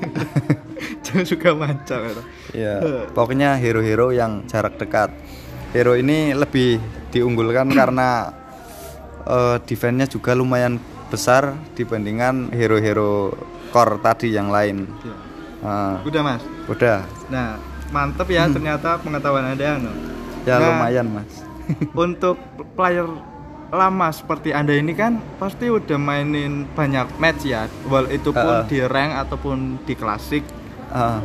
suka 1.23 1.49
mancal 1.51 2.01
itu. 2.03 2.21
Iya, 2.53 2.73
pokoknya 3.09 3.55
hero-hero 3.55 4.11
yang 4.11 4.43
jarak 4.45 4.75
dekat. 4.75 5.09
Hero 5.69 5.93
ini 5.93 6.31
lebih 6.31 6.77
diunggulkan 7.09 7.71
karena 7.73 8.33
eh, 9.23 9.57
defense-nya 9.61 10.05
juga 10.05 10.33
lumayan 10.33 10.77
besar 11.07 11.55
dibandingkan 11.73 12.51
hero-hero 12.51 13.31
core 13.69 13.97
tadi 13.97 14.29
yang 14.29 14.49
lain. 14.49 14.83
Iya. 14.99 15.15
Nah, 15.57 15.93
Udah 16.01 16.21
Mas. 16.21 16.43
udah, 16.67 16.97
Nah, 17.27 17.57
mantep 17.89 18.27
ya 18.27 18.47
ternyata 18.47 18.99
pengetahuan 18.99 19.53
Anda 19.53 19.79
anu. 19.79 19.91
ya 20.43 20.57
Nah, 20.57 20.79
lumayan 20.79 21.07
mas. 21.11 21.31
Untuk 22.07 22.39
player 22.73 23.07
lama 23.67 24.07
seperti 24.15 24.55
Anda 24.55 24.79
ini 24.79 24.95
kan 24.95 25.19
pasti 25.35 25.67
udah 25.67 25.99
mainin 25.99 26.63
banyak 26.71 27.19
match 27.19 27.43
ya. 27.43 27.67
Wal 27.87 28.07
itu 28.07 28.31
pun 28.31 28.63
Heeh. 28.63 28.67
di 28.71 28.79
rank 28.83 29.27
ataupun 29.27 29.83
di 29.83 29.93
klasik. 29.95 30.43
Ah, 30.87 31.19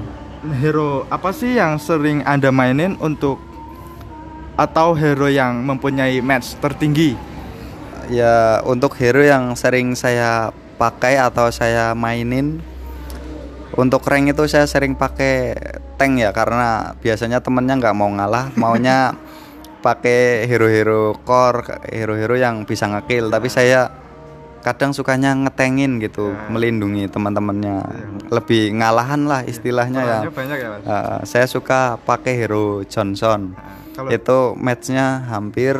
Hero 0.59 1.07
apa 1.07 1.31
sih 1.31 1.54
yang 1.54 1.78
sering 1.78 2.26
Anda 2.26 2.50
mainin 2.50 2.99
untuk 2.99 3.38
atau 4.59 4.90
hero 4.92 5.31
yang 5.31 5.62
mempunyai 5.62 6.19
match 6.19 6.59
tertinggi? 6.59 7.14
ya 8.11 8.61
untuk 8.66 8.99
hero 8.99 9.23
yang 9.23 9.54
sering 9.54 9.95
saya 9.95 10.50
pakai 10.75 11.16
atau 11.16 11.47
saya 11.49 11.95
mainin 11.95 12.59
untuk 13.76 14.05
rank 14.05 14.33
itu 14.33 14.45
saya 14.47 14.69
sering 14.69 14.93
pakai 14.95 15.57
tank 15.97 16.21
ya 16.21 16.31
karena 16.31 16.93
biasanya 17.00 17.41
temennya 17.41 17.81
nggak 17.81 17.97
mau 17.97 18.09
ngalah 18.09 18.52
maunya 18.61 19.17
pakai 19.83 20.47
hero-hero 20.47 21.19
core 21.26 21.83
hero-hero 21.91 22.38
yang 22.38 22.62
bisa 22.62 22.87
ngekill. 22.87 23.29
Tapi 23.29 23.50
saya 23.50 23.91
kadang 24.62 24.95
sukanya 24.95 25.35
ngetengin 25.35 25.99
gitu 25.99 26.31
Ya. 26.31 26.47
melindungi 26.47 27.11
teman-temannya. 27.11 27.83
Lebih 28.31 28.79
ngalahan 28.79 29.26
lah 29.26 29.43
istilahnya 29.43 30.00
ya. 30.00 30.19
Soalnya 30.23 30.35
banyak 30.38 30.59
ya 30.62 30.69
Mas. 30.71 30.83
Uh, 30.87 31.19
saya 31.26 31.47
suka 31.50 31.99
pakai 32.07 32.38
hero 32.38 32.87
Johnson. 32.87 33.59
Nah, 33.59 33.75
kalau 33.99 34.09
itu 34.14 34.38
matchnya 34.55 35.26
hampir 35.26 35.75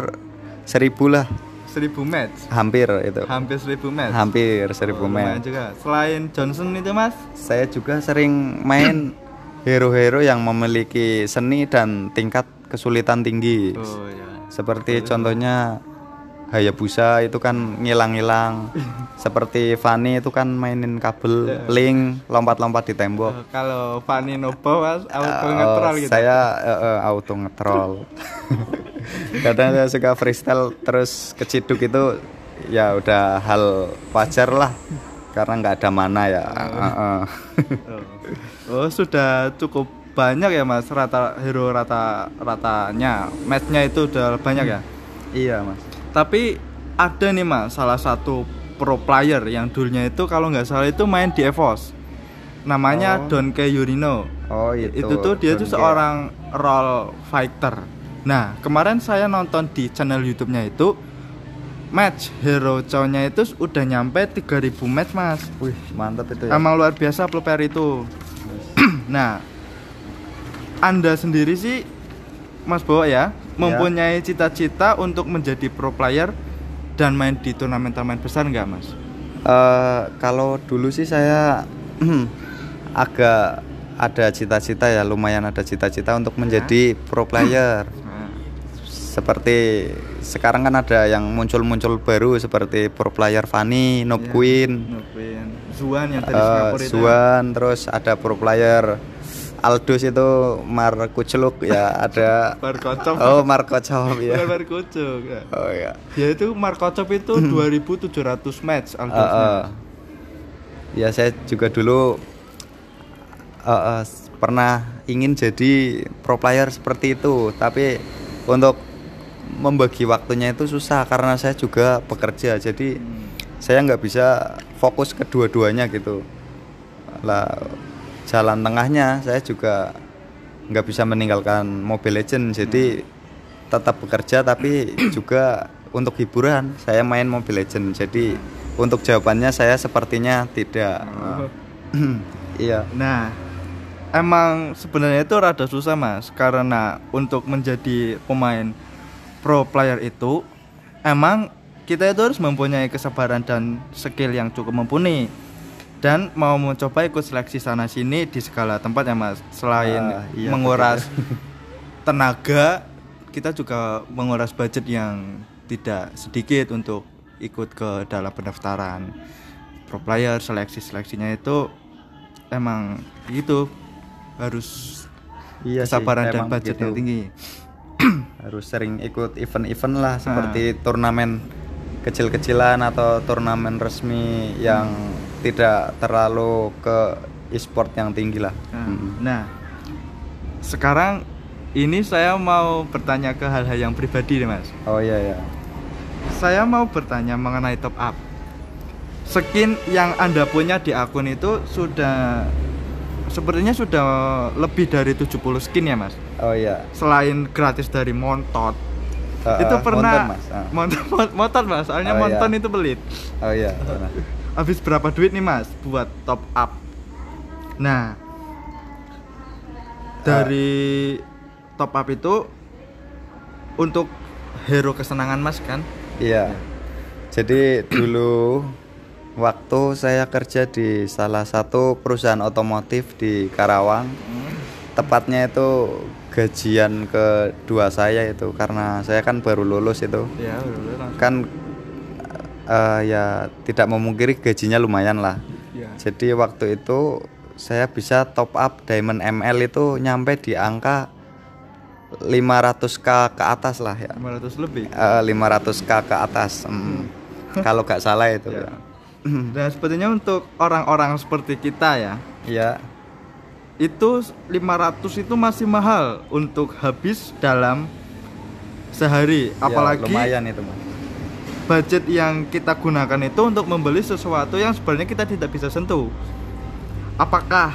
seribu 0.67 1.07
lah 1.07 1.31
1000 1.73 2.05
match, 2.05 2.37
hampir 2.53 2.85
itu 3.03 3.25
hampir 3.25 3.57
1000 3.57 3.89
match. 3.89 4.13
hampir 4.13 4.69
seribu 4.77 5.09
Oh, 5.09 5.11
match 5.11 5.49
juga. 5.49 5.73
Selain 5.81 6.29
Johnson 6.31 6.69
itu 6.77 6.93
Mas, 6.93 7.17
saya 7.33 7.65
juga 7.65 7.97
sering 7.99 8.61
main 8.61 9.17
hero-hero 9.65 10.21
yang 10.21 10.45
memiliki 10.45 11.25
seni 11.25 11.65
dan 11.65 12.13
tingkat 12.13 12.45
kesulitan 12.69 13.23
tinggi 13.23 13.73
oh 13.79 14.05
ya. 14.09 14.49
seperti 14.51 15.01
contohnya 15.07 15.79
Hayabusa 16.53 17.25
itu 17.25 17.37
kan 17.37 17.57
ngilang-ngilang 17.81 18.69
seperti 19.17 19.73
Fanny 19.75 20.21
itu 20.21 20.29
kan 20.29 20.45
mainin 20.47 20.97
kabel 20.97 21.49
Ya. 21.49 21.59
link 21.67 22.29
lompat-lompat 22.29 22.87
di 22.87 22.95
tembok 22.95 23.33
Eh, 23.33 23.45
kalau 23.49 23.99
Fanny 24.01 24.37
Nobo 24.37 24.79
Mas, 24.79 25.09
auto 25.09 25.33
Oh, 25.43 25.51
ngetral 25.51 25.93
gitu. 25.97 26.09
saya 26.09 26.37
eh, 26.61 26.79
eh, 26.79 26.99
auto 27.03 27.33
ngetrol 27.35 27.91
kadang 29.45 29.73
saya 29.73 29.89
suka 29.89 30.13
freestyle 30.13 30.77
terus 30.79 31.33
keciduk 31.35 31.81
itu 31.81 32.21
ya 32.69 32.95
udah 32.95 33.41
hal 33.41 33.63
wajar 34.13 34.49
lah 34.49 34.71
karena 35.33 35.53
nggak 35.57 35.75
ada 35.79 35.89
mana 35.91 36.23
ya 36.27 36.45
eh. 36.45 36.69
Oh. 36.93 37.23
Oh, 38.71 38.87
sudah 38.89 39.29
cukup 39.57 39.85
banyak 40.13 40.53
ya 40.53 40.63
Mas 40.63 40.85
rata 40.87 41.41
hero 41.41 41.69
rata 41.69 42.29
ratanya. 42.37 43.33
Matchnya 43.43 43.81
itu 43.83 44.05
udah 44.05 44.37
banyak 44.37 44.67
ya. 44.67 44.81
iya 45.33 45.65
mas 45.65 45.81
Tapi 46.13 46.61
ada 46.95 47.29
nih 47.29 47.43
Mas 47.43 47.73
salah 47.73 47.97
satu 47.97 48.45
pro 48.77 48.97
player 48.97 49.41
yang 49.49 49.69
dulunya 49.69 50.07
itu 50.07 50.25
kalau 50.25 50.49
nggak 50.49 50.69
salah 50.69 50.87
itu 50.87 51.05
main 51.05 51.33
di 51.33 51.43
EVOS. 51.43 51.93
Namanya 52.63 53.19
Oh. 53.19 53.27
Donke 53.27 53.67
Yurino. 53.67 54.29
oh 54.47 54.71
itu 54.73 55.03
itu 55.03 55.15
tuh 55.19 55.35
dia 55.35 55.57
tuh 55.57 55.67
seorang 55.67 56.29
role 56.53 57.11
fighter. 57.27 57.83
Nah, 58.23 58.55
kemarin 58.61 59.01
saya 59.01 59.27
nonton 59.27 59.67
di 59.67 59.91
channel 59.91 60.23
YouTube-nya 60.23 60.69
itu 60.69 60.95
match 61.91 62.33
hero 62.41 62.81
cownya 62.81 63.27
itu 63.27 63.45
udah 63.59 63.85
nyampe 63.85 64.25
3000 64.25 64.73
match 64.89 65.13
mas 65.13 65.45
Wih, 65.61 65.77
mantap 65.93 66.25
itu 66.33 66.49
ya. 66.49 66.57
emang 66.57 66.73
luar 66.73 66.97
biasa 66.97 67.29
player 67.29 67.69
itu 67.69 68.09
nah 69.13 69.45
anda 70.81 71.13
sendiri 71.13 71.53
sih 71.53 71.85
mas 72.65 72.83
Bowo 72.87 73.03
ya 73.03 73.35
mempunyai 73.59 74.23
cita-cita 74.23 74.97
untuk 74.97 75.29
menjadi 75.29 75.69
pro 75.69 75.93
player 75.93 76.33
dan 76.97 77.17
main 77.17 77.37
di 77.41 77.53
turnamen-turnamen 77.57 78.21
besar 78.21 78.47
nggak 78.47 78.67
mas? 78.69 78.87
Eh, 79.43 80.03
kalau 80.23 80.57
dulu 80.63 80.95
sih 80.95 81.03
saya 81.03 81.67
agak 82.95 83.67
ada 83.99 84.27
cita-cita 84.31 84.87
ya, 84.89 85.03
lumayan 85.03 85.47
ada 85.47 85.63
cita-cita 85.63 86.15
untuk 86.15 86.39
menjadi 86.39 86.95
pro 86.95 87.27
player. 87.27 87.87
Nah, 87.87 88.31
Seperti 89.13 89.93
sekarang 90.25 90.65
kan 90.65 90.73
ada 90.73 91.05
yang 91.05 91.21
muncul-muncul 91.37 92.01
baru 92.01 92.41
seperti 92.41 92.89
pro 92.89 93.13
player 93.13 93.45
Fanny, 93.45 94.09
Noob 94.09 94.25
iya, 94.25 94.33
Queen, 94.33 94.71
Nubin. 94.89 95.47
Zuan 95.77 96.09
yang 96.17 96.25
tadi 96.25 96.33
eh, 96.33 96.41
Singapura 96.41 96.81
itu 96.81 96.97
Zuan, 96.97 97.45
terus 97.53 97.81
ada 97.93 98.17
pro 98.17 98.41
player 98.41 98.97
Aldus 99.63 100.03
itu 100.03 100.29
Marco 100.65 101.23
Celuk 101.23 101.63
ya, 101.63 101.95
ada 101.97 102.31
Markocop 102.65 103.15
Oh, 103.15 103.41
Marco 103.43 103.79
Cop 103.79 104.19
ya. 104.19 104.35
bukan 104.35 104.49
Markocop 104.51 105.21
ya. 105.23 105.41
Oh 105.51 105.71
ya. 105.71 105.93
ya 106.13 106.27
itu 106.29 106.51
Markocop 106.51 107.07
itu 107.09 107.35
2700 107.39 108.43
match 108.61 108.93
Eh, 108.93 109.01
Aldosnya. 109.01 109.47
eh. 109.47 109.65
ya 110.93 111.09
saya 111.09 111.31
juga 111.47 111.67
dulu 111.67 112.19
eh, 113.63 113.71
eh, 113.71 114.05
pernah 114.37 114.83
ingin 115.05 115.33
jadi 115.33 115.73
pro 116.21 116.35
player 116.35 116.69
seperti 116.69 117.15
itu 117.15 117.55
tapi 117.55 118.03
untuk 118.45 118.75
membagi 119.55 120.03
waktunya 120.03 120.51
itu 120.51 120.67
susah 120.67 121.05
karena 121.05 121.37
saya 121.37 121.55
juga 121.55 122.01
bekerja 122.01 122.59
jadi 122.59 122.99
Hmm. 122.99 123.31
saya 123.59 123.79
nggak 123.81 124.01
bisa 124.01 124.27
fokus 124.77 125.13
kedua-duanya 125.13 125.87
gitu 125.87 126.27
lah 127.23 127.47
jalan 128.33 128.65
tengahnya 128.65 129.21
saya 129.21 129.45
juga 129.45 129.93
nggak 130.73 130.87
bisa 130.89 131.05
meninggalkan 131.05 131.69
Mobile 131.69 132.25
Legend 132.25 132.57
jadi 132.57 133.05
tetap 133.69 134.01
bekerja 134.01 134.41
tapi 134.41 134.97
juga 135.17 135.69
untuk 135.93 136.17
hiburan 136.17 136.73
saya 136.81 137.05
main 137.05 137.29
Mobile 137.29 137.61
Legend 137.61 137.93
jadi 137.93 138.41
untuk 138.81 139.05
jawabannya 139.05 139.53
saya 139.53 139.77
sepertinya 139.77 140.49
tidak 140.49 141.05
Oh. 141.13 141.49
iya. 142.65 142.89
Nah, 142.97 143.29
emang 144.13 144.73
sebenarnya 144.77 145.25
itu 145.25 145.35
rada 145.37 145.65
susah 145.69 145.97
mas, 145.97 146.33
karena 146.33 147.01
untuk 147.13 147.45
menjadi 147.45 148.17
pemain 148.25 148.73
pro 149.45 149.65
player 149.69 150.01
itu, 150.01 150.41
emang 151.05 151.53
kita 151.85 152.09
itu 152.09 152.21
harus 152.23 152.39
mempunyai 152.41 152.89
kesabaran 152.89 153.43
dan 153.43 153.83
skill 153.93 154.33
yang 154.33 154.49
cukup 154.55 154.73
mumpuni 154.73 155.27
dan 156.03 156.35
mau 156.35 156.59
mencoba 156.59 157.07
ikut 157.07 157.23
seleksi 157.23 157.57
sana 157.57 157.87
sini 157.87 158.27
di 158.27 158.43
segala 158.43 158.77
tempat 158.77 159.07
ya 159.07 159.15
mas. 159.15 159.39
Selain 159.51 160.03
Ah, 160.03 160.27
iya, 160.35 160.51
menguras 160.51 161.07
tenaga, 162.07 162.83
kita 163.31 163.55
juga 163.55 164.03
menguras 164.09 164.51
budget 164.51 164.83
yang 164.85 165.41
tidak 165.65 166.11
sedikit 166.15 166.75
untuk 166.75 167.07
ikut 167.39 167.71
ke 167.71 167.91
dalam 168.07 168.29
pendaftaran 168.29 169.15
pro 169.87 169.99
player 169.99 170.39
seleksi 170.39 170.79
seleksinya 170.79 171.31
itu 171.31 171.71
emang 172.49 172.99
gitu 173.29 173.67
harus 174.37 175.01
iya 175.63 175.83
sih, 175.83 175.95
kesabaran 175.95 176.29
dan 176.29 176.47
budget 176.47 176.77
yang 176.77 176.91
begitu. 176.91 176.99
tinggi 176.99 177.23
harus 178.45 178.65
sering 178.65 178.99
ikut 179.01 179.37
event-event 179.37 179.95
lah 179.97 180.15
Ah. 180.15 180.19
seperti 180.19 180.63
turnamen 180.79 181.39
kecil-kecilan 182.03 182.83
atau 182.83 183.23
turnamen 183.23 183.79
resmi 183.79 184.55
yang 184.59 184.91
tidak 185.43 185.99
terlalu 185.99 186.53
ke 186.79 186.99
e-sport 187.51 187.93
yang 187.93 188.11
tinggi 188.11 188.39
lah. 188.39 188.55
Nah, 188.71 188.87
Mm. 188.87 189.09
nah, 189.21 189.43
sekarang 190.61 191.27
ini 191.73 192.01
saya 192.01 192.35
mau 192.35 192.85
bertanya 192.85 193.33
ke 193.33 193.45
hal-hal 193.45 193.79
yang 193.81 193.93
pribadi 193.93 194.37
nih 194.37 194.47
mas 194.47 194.69
Oh 194.85 194.99
iya 194.99 195.35
ya. 195.35 195.37
saya 196.33 196.63
mau 196.63 196.85
bertanya 196.85 197.35
mengenai 197.35 197.75
top 197.75 197.97
up 197.97 198.13
skin 199.25 199.75
yang 199.89 200.13
anda 200.17 200.45
punya 200.45 200.77
di 200.77 200.93
akun 200.93 201.27
itu 201.27 201.65
sudah 201.67 202.45
sepertinya 203.27 203.73
sudah 203.73 204.05
lebih 204.55 204.87
dari 204.87 205.13
70 205.13 205.33
skin 205.59 205.85
ya 205.85 205.97
mas 205.97 206.13
Oh 206.39 206.53
iya. 206.53 206.85
selain 206.93 207.49
gratis 207.49 207.89
dari 207.89 208.13
Montot 208.13 208.77
Ah, 209.43 209.59
itu 209.59 209.75
ah, 209.75 209.83
pernah 209.83 210.15
Monton, 210.15 210.31
Mas. 210.31 210.45
Ah. 210.49 210.67
Montot, 210.71 211.03
Mon- 211.09 211.35
Montot 211.41 211.65
mas 211.67 211.85
soalnya 211.85 212.13
Oh, 212.13 212.17
iya. 212.17 212.23
Monton 212.23 212.51
itu 212.53 212.69
pelit 212.71 212.99
Oh 213.41 213.51
iya. 213.51 213.75
pernah. 213.75 214.11
habis 214.53 214.79
berapa 214.81 215.09
duit 215.13 215.33
nih 215.33 215.45
mas 215.45 215.69
buat 215.85 216.09
top 216.29 216.43
up 216.53 216.77
nah 217.81 218.15
dari 220.23 221.19
top 221.77 221.93
up 221.97 222.07
itu 222.13 222.35
untuk 223.81 224.07
hero 224.69 224.93
kesenangan 224.93 225.41
mas 225.41 225.59
kan 225.65 225.81
Iya. 226.23 226.55
Jadi 227.33 227.83
dulu 227.89 228.63
waktu 229.35 229.81
saya 229.99 230.29
kerja 230.29 230.69
di 230.69 231.09
salah 231.09 231.43
satu 231.43 231.97
perusahaan 231.99 232.39
otomotif 232.45 233.17
di 233.17 233.49
Karawang, 233.51 234.07
tepatnya 234.93 235.49
itu 235.49 235.99
gajian 236.33 237.09
kedua 237.09 237.91
saya 237.91 238.29
itu 238.29 238.53
karena 238.57 239.01
saya 239.05 239.25
kan 239.25 239.41
baru 239.41 239.65
lulus 239.65 240.05
itu. 240.05 240.29
ya 240.39 240.57
udah, 240.61 240.97
langsung. 241.01 241.21
Kan 241.21 241.35
eh, 242.65 243.01
ya 243.07 243.25
tidak 243.63 243.87
memungkiri 243.87 244.35
gajinya 244.37 244.77
lumayan 244.77 245.19
lah. 245.19 245.39
ya. 245.73 245.89
Jadi 245.97 246.33
waktu 246.33 246.77
itu 246.77 247.23
saya 247.55 247.87
bisa 247.87 248.25
top 248.25 248.55
up 248.55 248.83
Diamond 248.85 249.21
ML 249.21 249.59
itu 249.63 249.97
nyampe 249.97 250.35
di 250.37 250.53
angka 250.53 251.09
500k 252.21 253.09
ke 253.33 253.45
atas 253.45 253.81
lah 253.81 253.97
ya. 253.97 254.13
500 254.13 254.57
lebih 254.61 254.85
Eh, 254.89 255.21
500k 255.25 255.91
ke 256.05 256.17
atas 256.17 256.69
mm. 256.69 257.03
kalau 257.67 257.83
nggak 257.83 258.01
salah 258.01 258.29
itu 258.29 258.53
Ya. 258.53 258.69
ya 258.69 258.73
dan 259.55 259.71
sepertinya 259.71 260.09
untuk 260.11 260.45
orang-orang 260.59 261.15
seperti 261.17 261.55
kita 261.55 261.95
ya 261.97 262.15
ya 262.45 262.71
itu 263.79 264.11
500 264.51 265.01
itu 265.17 265.35
masih 265.35 265.65
mahal 265.65 266.21
untuk 266.29 266.75
habis 266.77 267.33
dalam 267.39 267.89
sehari 268.91 269.51
ya, 269.51 269.65
apalagi 269.65 270.05
lumayan 270.05 270.45
itu 270.45 270.61
mas 270.61 270.77
budget 271.73 272.05
yang 272.05 272.45
kita 272.53 272.77
gunakan 272.77 273.17
itu 273.25 273.41
untuk 273.41 273.65
membeli 273.65 274.05
sesuatu 274.05 274.61
yang 274.61 274.77
sebenarnya 274.77 275.09
kita 275.09 275.25
tidak 275.25 275.49
bisa 275.49 275.73
sentuh. 275.73 276.13
Apakah 277.17 277.73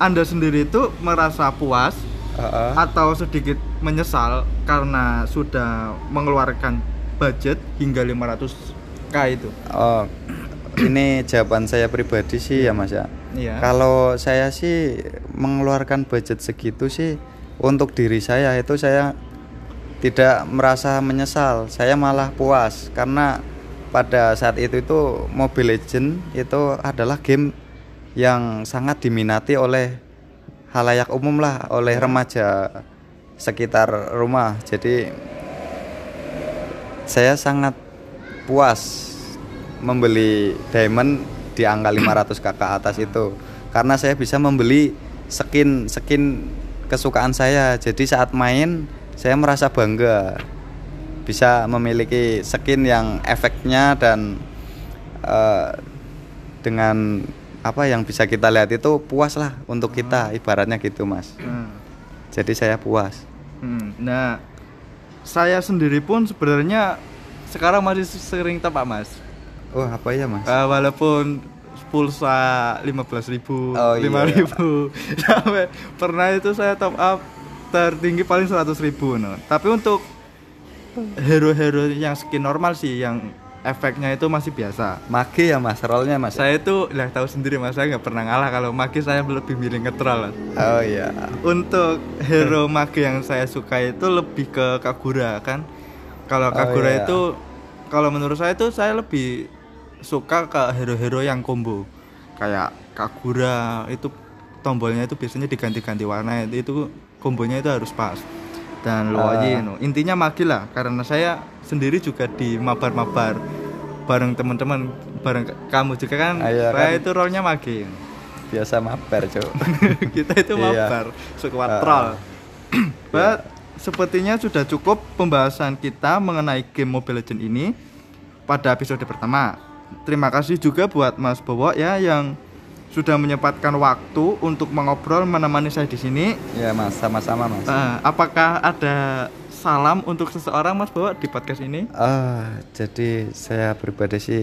Anda 0.00 0.24
sendiri 0.24 0.64
itu 0.64 0.88
merasa 1.04 1.52
puas 1.52 1.92
Heeh. 2.40 2.72
atau 2.72 3.12
sedikit 3.12 3.60
menyesal 3.84 4.48
karena 4.64 5.28
sudah 5.28 5.92
mengeluarkan 6.08 6.80
budget 7.20 7.60
hingga 7.76 8.00
500k 8.00 9.12
itu? 9.28 9.50
oh 9.74 10.06
ini 10.78 11.26
jawaban 11.26 11.66
saya 11.66 11.90
pribadi 11.90 12.38
sih 12.38 12.64
ya 12.64 12.72
mas 12.72 12.94
ya 12.94 13.10
Iya. 13.34 13.58
kalau 13.60 14.14
saya 14.16 14.48
sih 14.54 15.02
mengeluarkan 15.34 16.06
budget 16.06 16.38
segitu 16.40 16.86
sih 16.86 17.18
untuk 17.58 17.90
diri 17.90 18.22
saya 18.22 18.54
itu 18.54 18.78
saya 18.78 19.18
tidak 19.98 20.46
merasa 20.46 21.02
menyesal 21.02 21.66
saya 21.70 21.98
malah 21.98 22.30
puas. 22.34 22.90
Karena 22.94 23.42
pada 23.90 24.36
saat 24.38 24.60
itu 24.60 24.78
itu 24.78 25.26
Mobile 25.32 25.78
Legend 25.78 26.20
itu 26.36 26.76
adalah 26.78 27.18
game 27.18 27.50
yang 28.14 28.66
sangat 28.66 29.02
diminati 29.02 29.54
oleh 29.54 29.98
halayak 30.74 31.08
umum 31.08 31.40
lah 31.40 31.66
oleh 31.72 31.96
remaja 31.96 32.70
sekitar 33.38 34.14
rumah. 34.14 34.58
Jadi 34.66 35.08
saya 37.08 37.34
sangat 37.40 37.72
puas 38.44 39.14
membeli 39.80 40.52
diamond 40.74 41.22
di 41.54 41.62
angka 41.66 41.90
500 41.90 42.44
k 42.44 42.46
ke 42.54 42.66
atas 42.66 42.96
itu. 43.00 43.34
Karena 43.74 43.94
saya 43.96 44.14
bisa 44.18 44.36
membeli 44.36 44.92
skin 45.30 45.88
skin 45.88 46.52
kesukaan 46.90 47.32
saya. 47.32 47.78
Jadi 47.80 48.04
saat 48.04 48.34
main 48.36 48.90
saya 49.18 49.34
merasa 49.34 49.66
bangga 49.66 50.38
bisa 51.26 51.66
memiliki 51.66 52.40
skin 52.40 52.86
yang 52.86 53.18
efeknya 53.26 53.98
dan 53.98 54.38
eh, 55.20 55.74
dengan 56.62 57.26
apa 57.60 57.90
yang 57.90 58.06
bisa 58.06 58.24
kita 58.24 58.48
lihat 58.48 58.70
itu 58.70 59.02
puas 59.02 59.34
lah 59.34 59.58
untuk 59.66 59.90
kita 59.90 60.30
ibaratnya 60.32 60.78
gitu 60.78 61.02
mas. 61.02 61.34
Nah, 61.42 61.66
jadi 62.30 62.52
saya 62.54 62.76
puas. 62.78 63.26
Hmm, 63.58 63.92
nah, 63.98 64.38
saya 65.26 65.58
sendiri 65.58 65.98
pun 65.98 66.22
sebenarnya 66.24 66.96
sekarang 67.50 67.82
masih 67.82 68.06
sering 68.06 68.62
tepak 68.62 68.86
mas. 68.86 69.10
oh 69.74 69.84
apa 69.84 70.14
ya 70.14 70.24
mas? 70.30 70.46
Eh, 70.46 70.66
walaupun 70.70 71.42
pulsa 71.90 72.78
15.000, 72.84 73.42
Oh, 73.74 73.94
iya. 73.98 74.08
5.000 74.08 74.92
sampai 75.26 75.66
pernah 75.98 76.28
itu 76.32 76.52
saya 76.54 76.72
top 76.78 76.94
up 76.96 77.20
tertinggi 77.68 78.24
paling 78.24 78.48
100.000 78.48 78.74
no. 79.20 79.32
Tapi 79.46 79.66
untuk 79.68 80.00
hero-hero 81.14 81.86
yang 81.94 82.18
skin 82.18 82.42
normal 82.42 82.74
sih 82.74 82.98
yang 82.98 83.30
efeknya 83.62 84.14
itu 84.14 84.26
masih 84.30 84.54
biasa 84.54 85.02
Mage 85.10 85.50
ya 85.50 85.58
mas, 85.58 85.82
rollnya 85.82 86.16
mas. 86.16 86.34
saya 86.34 86.56
itu 86.56 86.88
lah 86.94 87.10
tahu 87.10 87.26
sendiri 87.26 87.58
mas 87.58 87.74
saya 87.74 87.90
nggak 87.94 88.02
pernah 88.06 88.22
ngalah 88.26 88.48
kalau 88.50 88.70
mage 88.70 89.02
saya 89.02 89.20
lebih 89.22 89.54
milih 89.58 89.82
ngetrol. 89.84 90.30
Oh 90.56 90.80
iya. 90.82 91.10
untuk 91.42 92.00
hero 92.22 92.66
mage 92.70 93.02
yang 93.02 93.20
saya 93.22 93.44
suka 93.46 93.78
itu 93.82 94.06
lebih 94.08 94.50
ke 94.50 94.82
Kagura 94.82 95.38
kan 95.42 95.62
kalau 96.30 96.50
Oh, 96.50 96.54
Kagura 96.54 96.90
iya. 96.90 97.02
itu 97.04 97.18
kalau 97.92 98.08
menurut 98.10 98.38
saya 98.38 98.54
itu 98.54 98.70
saya 98.70 98.94
lebih 98.94 99.50
suka 100.00 100.46
ke 100.46 100.62
hero-hero 100.78 101.22
yang 101.22 101.42
combo 101.42 101.82
kayak 102.38 102.70
Kagura 102.94 103.86
itu 103.90 104.10
tombolnya 104.62 105.06
itu 105.06 105.14
biasanya 105.18 105.46
diganti-ganti 105.50 106.02
warna 106.06 106.46
itu 106.46 106.90
kombonya 107.18 107.58
itu 107.58 107.68
harus 107.68 107.90
pas 107.90 108.18
dan 108.80 109.10
Luoyi 109.10 109.58
no. 109.58 109.74
intinya 109.78 110.14
mage 110.14 110.42
lah 110.42 110.70
karena 110.70 111.02
saya 111.02 111.36
sendiri 111.60 111.98
juga 111.98 112.24
di 112.26 112.56
mabar-mabar 112.56 113.36
bareng 114.06 114.32
teman-teman 114.32 114.88
bareng 115.20 115.44
kamu 115.68 115.92
juga 115.94 116.16
kan 116.16 116.34
Ah, 116.40 116.48
iya, 116.48 116.70
saya 116.70 116.90
kan. 116.90 116.98
itu 116.98 117.08
role-nya 117.10 117.42
mage 117.42 117.84
Biasa 118.48 118.80
mabar 118.80 119.28
cok. 119.28 119.50
kita 120.16 120.32
itu 120.40 120.56
Iya. 120.56 120.88
mabar 120.88 121.12
Ah. 121.68 121.80
troll 121.84 122.08
But 123.08 123.44
sepertinya 123.76 124.34
sudah 124.36 124.64
cukup 124.64 125.00
pembahasan 125.14 125.76
kita 125.76 126.16
mengenai 126.16 126.64
game 126.66 126.88
Mobile 126.88 127.20
Legends 127.20 127.40
ini 127.40 127.76
pada 128.44 128.72
episode 128.72 129.00
pertama. 129.02 129.60
Terima 130.04 130.28
kasih 130.28 130.56
juga 130.56 130.84
buat 130.84 131.16
Mas 131.16 131.40
Bowo 131.40 131.72
ya 131.72 131.96
yang 131.96 132.32
sudah 132.88 133.20
menyempatkan 133.20 133.74
waktu 133.76 134.40
untuk 134.40 134.72
mengobrol 134.72 135.28
menemani 135.28 135.68
saya 135.68 135.84
di 135.84 135.98
sini. 136.00 136.34
ya 136.56 136.72
mas, 136.72 136.96
sama-sama 136.96 137.46
mas. 137.46 137.68
Eh, 137.68 137.94
apakah 138.02 138.58
ada 138.64 139.28
salam 139.48 140.06
untuk 140.06 140.30
seseorang 140.30 140.78
Mas 140.78 140.88
Bowo 140.94 141.10
di 141.18 141.26
podcast 141.26 141.58
ini? 141.58 141.90
Ah, 141.90 142.62
jadi 142.72 143.28
saya 143.34 143.74
pribadi 143.74 144.22
sih 144.22 144.42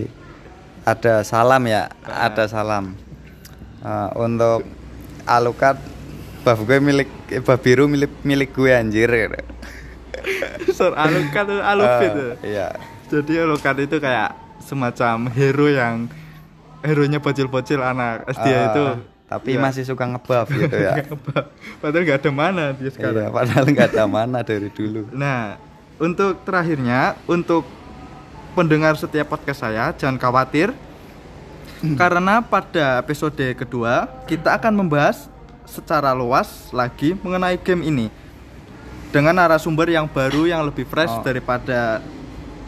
ada 0.84 1.24
salam 1.24 1.64
ya, 1.66 1.88
ada 2.04 2.46
salam 2.52 2.94
Ah, 3.86 4.10
untuk 4.18 4.66
Alucard 5.30 5.78
buff 6.42 6.60
gue 6.66 6.78
milik 6.82 7.10
eh, 7.30 7.38
buff 7.38 7.62
biru 7.62 7.86
milik 7.86 8.10
milik 8.26 8.50
gue 8.54 8.74
anjir. 8.74 9.10
Sir 10.78 10.92
Alucard 10.98 11.48
atau 11.54 11.62
Alufit. 11.62 12.12
Ah, 12.14 12.34
iya. 12.42 12.68
Jadi 13.14 13.38
Alucard 13.38 13.78
itu 13.86 14.02
kayak 14.02 14.34
semacam 14.58 15.30
hero 15.30 15.70
yang 15.70 16.10
hero-nya 16.86 17.17
bocil-bocil 17.17 17.80
anak 17.80 18.30
SD 18.30 18.48
Ah, 18.48 18.63
itu. 18.67 18.86
tapi 19.26 19.50
Ya. 19.52 19.60
masih 19.60 19.84
suka 19.84 20.06
ngebuff 20.06 20.48
gitu 20.48 20.71
ya. 20.71 21.02
Padahal 21.82 22.04
nggak 22.04 22.19
ada 22.19 22.32
mana 22.32 22.63
dia 22.71 22.84
iya, 22.84 22.91
sekarang. 22.91 23.30
padahal 23.30 23.65
nggak 23.65 23.88
ada 23.91 24.04
mana 24.06 24.39
dari 24.39 24.69
dulu. 24.69 25.10
Nah, 25.10 25.58
untuk 25.98 26.39
terakhirnya, 26.41 27.17
untuk 27.26 27.65
pendengar 28.52 28.93
setiap 28.95 29.28
podcast 29.28 29.62
saya, 29.62 29.91
jangan 29.91 30.15
khawatir. 30.15 30.69
karena 31.93 32.41
pada 32.41 32.98
episode 32.98 33.36
kedua, 33.54 34.10
kita 34.26 34.56
akan 34.56 34.74
membahas 34.76 35.30
secara 35.65 36.13
luas 36.13 36.69
lagi 36.71 37.13
mengenai 37.15 37.58
game 37.58 37.84
ini. 37.84 38.08
Dengan 39.10 39.36
narasumber 39.36 39.88
yang 39.88 40.06
baru, 40.06 40.43
yang 40.43 40.62
lebih 40.62 40.84
fresh 40.84 41.12
Oh. 41.12 41.21
daripada 41.21 42.02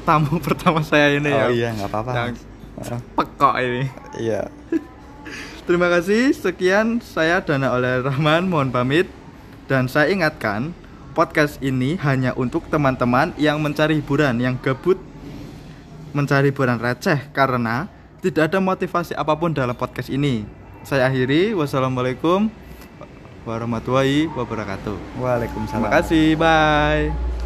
tamu 0.03 0.37
pertama 0.45 0.79
saya 0.79 1.11
ini 1.11 1.27
Oh 1.27 1.49
yang, 1.49 1.51
iya, 1.51 1.69
nggak 1.73 1.89
apa-apa. 1.89 2.11
yang. 2.13 2.29
Ah, 2.29 2.46
pekok 3.17 3.55
ini. 3.61 3.83
Iya. 4.17 4.49
Terima 5.67 5.91
kasih. 5.91 6.31
Sekian 6.31 7.03
saya 7.03 7.43
Dana 7.43 7.73
oleh 7.75 7.99
Rahman 7.99 8.47
mohon 8.47 8.71
pamit 8.71 9.09
dan 9.67 9.91
saya 9.91 10.07
ingatkan 10.13 10.71
podcast 11.11 11.59
ini 11.59 11.97
hanya 11.99 12.31
untuk 12.37 12.69
teman-teman 12.69 13.33
yang 13.35 13.59
mencari 13.59 13.99
hiburan 13.99 14.37
yang 14.37 14.55
gabut 14.61 15.01
mencari 16.15 16.49
hiburan 16.53 16.79
receh 16.79 17.29
karena 17.35 17.89
tidak 18.23 18.49
ada 18.53 18.59
motivasi 18.63 19.13
apa 19.13 19.33
pun 19.37 19.53
dalam 19.53 19.75
podcast 19.77 20.09
ini. 20.09 20.47
Saya 20.81 21.11
akhiri. 21.11 21.51
Wassalamualaikum 21.53 22.47
warahmatullahi 23.43 24.31
wabarakatuh. 24.31 24.95
Waalaikumsalam. 25.19 25.87
Terima 25.87 25.97
kasih. 25.99 26.27
Bye. 26.39 27.36